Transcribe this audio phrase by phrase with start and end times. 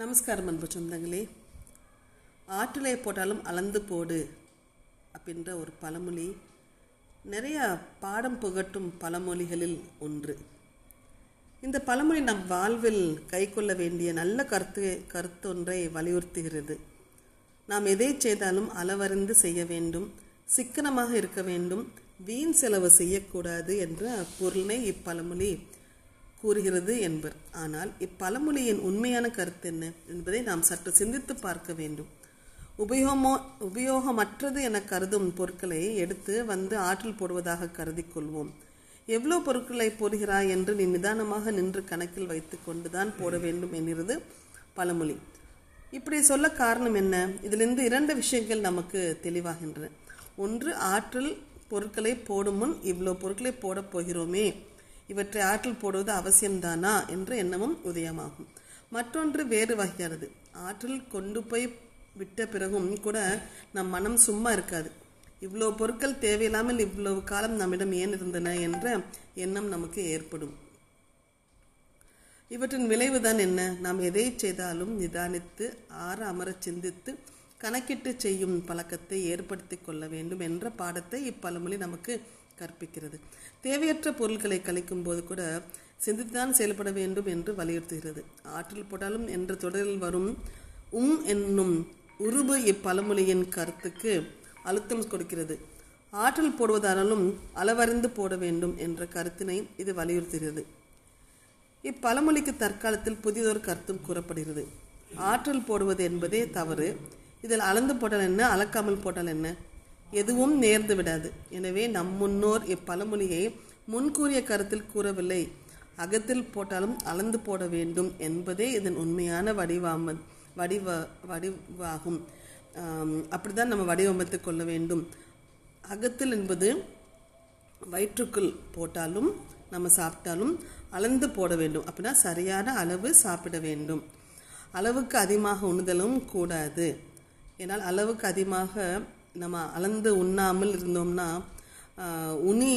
[0.00, 1.20] நமஸ்காரம் அன்பு சொந்தங்களே.
[2.48, 4.18] ஆற்றிலே போட்டாலும் அளந்து போடு
[5.16, 6.26] அப்படின்ற ஒரு பழமொழி
[7.32, 10.34] நிறையா பாடம் புகட்டும் பழமொழிகளில் ஒன்று.
[11.62, 16.76] இந்த பழமொழி நம் வாழ்வில் கை கொள்ள வேண்டிய நல்ல கருத்து கருத்தொன்றை வலியுறுத்துகிறது.
[17.68, 20.14] நாம் எதை செய்தாலும் அளவறிந்து செய்ய வேண்டும்
[20.56, 21.84] சிக்கனமாக இருக்க வேண்டும்
[22.26, 25.50] வீண் செலவு செய்யக்கூடாது என்ற பொருளினை இப்பழமொழி
[26.40, 27.36] கூறுகிறது என்பர்.
[27.62, 32.10] ஆனால் இப்பழமொழியின் உண்மையான கருத்து என்ன என்பதை நாம் சற்று சிந்தித்து பார்க்க வேண்டும்.
[32.78, 38.50] உபயோகமோ உபயோகமற்றது என கருதும் பொருட்களை எடுத்து வந்து ஆற்றில் போடுவதாக கருதி கொள்வோம்.
[39.08, 44.14] எவ்வளோ பொருட்களை போடுகிறாய் என்று நீ நிதானமாக நின்று கணக்கில் வைத்து கொண்டுதான் போட வேண்டும் என்கிறது
[44.74, 45.16] பழமொழி.
[45.90, 47.16] இப்படி சொல்ல காரணம் என்ன?
[47.42, 49.90] இதிலிருந்து இரண்டு விஷயங்கள் நமக்கு தெளிவாகின்றன.
[50.36, 51.30] ஒன்று ஆற்றில்
[51.68, 54.46] பொருட்களை போடும் முன் இவ்வளோ பொருட்களை போடப் போகிறோமே.
[55.06, 58.48] இவற்றை ஆற்றில் போடுவது அவசியம்தானா என்ற எண்ணமும் உதயமாகும்.
[58.90, 60.28] மற்றொன்று வேறு வகையானது.
[60.52, 61.66] ஆற்றில் கொண்டு போய்
[62.14, 63.18] விட்ட பிறகும் கூட
[63.72, 64.90] நம் மனம் சும்மா இருக்காது.
[65.40, 69.00] இவ்வளோ பொருட்கள் தேவையில்லாமல் இவ்வளவு காலம் நம்மிடம் ஏன் இருந்தன என்ற
[69.34, 70.54] எண்ணம் நமக்கு ஏற்படும்.
[72.48, 73.60] இவற்றின் விளைவுதான் என்ன?
[73.80, 77.18] நாம் எதை செய்தாலும் நிதானித்து ஆற அமர சிந்தித்து
[77.58, 82.20] கணக்கிட்டு செய்யும் பழக்கத்தை ஏற்படுத்தி கொள்ள வேண்டும் என்ற பாடத்தை இப்பழமொழி நமக்கு
[82.58, 83.20] கற்பிக்கிறது.
[83.60, 85.62] தேவையற்ற பொருட்களை கழிக்கும் போது கூட
[86.04, 88.22] சிந்தித்துதான் செயல்பட வேண்டும் என்று வலியுறுத்துகிறது.
[88.44, 90.36] ஆற்றில் போட்டாலும் என்ற தொடரில் வரும்
[90.90, 94.30] உம் என்னும் உருபு இப்பழமொழியின் கருத்துக்கு
[94.62, 95.58] அழுத்தம் கொடுக்கிறது.
[96.10, 100.64] ஆற்றல் போடுவதானாலும் அளவறிந்து போட வேண்டும் என்ற கருத்தினை இது வலியுறுத்துகிறது.
[101.82, 104.66] இப்பழமொழிக்கு தற்காலத்தில் புதியதொரு கருத்தும் கூறப்படுகிறது.
[105.14, 106.96] ஆற்றல் போடுவது என்பதே தவறு.
[107.42, 108.54] இதில் அளந்து போட்டால் என்ன?
[108.54, 109.54] அளக்காமல் போட்டால் என்ன?
[110.10, 111.28] எதுவும் நேர்ந்து விடாது.
[111.50, 113.42] எனவே நம் முன்னோர் இப்பழமொழியை
[113.92, 115.42] முன்கூறிய கருத்தில் கூறவில்லை.
[116.04, 120.14] அகத்தில் போட்டாலும் அளந்து போட வேண்டும் என்பதே இதன் உண்மையான வடிவாம
[120.58, 120.96] வடிவ
[121.30, 122.18] வடிவாகும்.
[123.34, 125.02] அப்படிதான் நம்ம வடிவமைத்து கொள்ள வேண்டும்.
[125.94, 126.68] அகத்தில் என்பது
[127.92, 129.30] வயிற்றுக்குள் போட்டாலும்
[129.70, 130.52] நம்ம சாப்பிட்டாலும்
[130.96, 131.84] அளந்து போட வேண்டும்.
[131.88, 134.02] அப்படின்னா சரியான அளவு சாப்பிட வேண்டும்.
[134.78, 136.86] அளவுக்கு அதிகமாக உண்ணுதலும் கூடாது.
[137.62, 139.02] ஏன்னால் அளவுக்கு அதிகமாக
[139.42, 141.28] நம்ம அளந்து உண்ணாமல் இருந்தோம்னா
[142.50, 142.72] உனி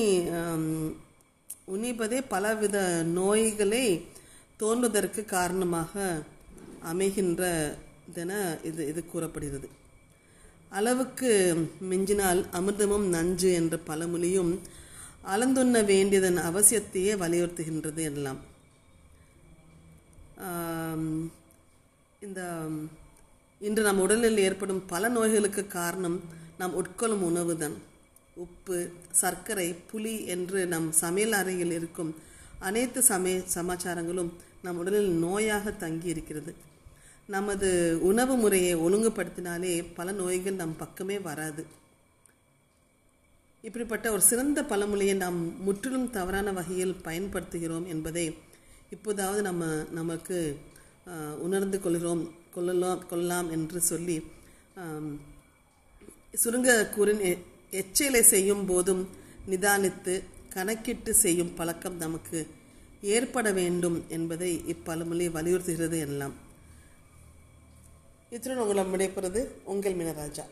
[1.76, 2.78] உனிப்பதே பலவித
[3.18, 3.86] நோய்களை
[4.60, 5.94] தோன்றுவதற்கு காரணமாக
[6.92, 8.32] அமைகின்றதென
[8.64, 9.68] இது இது கூறப்படுகிறது.
[10.70, 11.32] அளவுக்கு
[11.92, 14.52] மிஞ்சினால் அமிர்தமும் நஞ்சு என்ற பழமொழியும்
[15.32, 18.40] அளந்துண்ண வேண்டியதன் அவசியத்தையே வலியுறுத்துகின்றது எல்லாம்
[22.22, 22.42] இந்த
[23.62, 26.18] இன்று நம் உடலில் ஏற்படும் பல நோய்களுக்கு காரணம்
[26.60, 27.76] நாம் உட்கொள்ளும் உணவுதான்
[28.36, 28.78] உப்பு
[29.12, 32.12] சர்க்கரை புளி என்று நம் சமையல் அறையில் இருக்கும்
[32.60, 34.32] அனைத்து சமய சமாச்சாரங்களும்
[34.62, 36.52] நம் உடலில் நோயாக தங்கி இருக்கிறது
[37.28, 37.70] நமது
[38.02, 41.64] உணவு முறையை ஒழுங்குபடுத்தினாலே பல நோய்கள் நம் பக்கமே வராது.
[43.64, 48.26] இப்படிப்பட்ட ஒரு சிறந்த பழமொழியை நாம் முற்றிலும் தவறான வகையில் பயன்படுத்துகிறோம் என்பதை
[48.90, 50.38] இப்போதாவது நம்ம நமக்கு
[51.40, 54.18] உணர்ந்து கொள்கிறோம் கொள்ளலாம் கொள்ளலாம் என்று சொல்லி
[56.34, 59.10] சுருங்க கூறின் எச்சலை செய்யும் போதும்
[59.50, 62.48] நிதானித்து கணக்கிட்டு செய்யும் பழக்கம் நமக்கு
[63.02, 66.34] ஏற்பட வேண்டும் என்பதை இப்பழமொழி வலியுறுத்துகிறது எல்லாம்.
[68.30, 70.46] இத்துடன் உங்களை விடைபெறுது உங்கள் மினராஜா.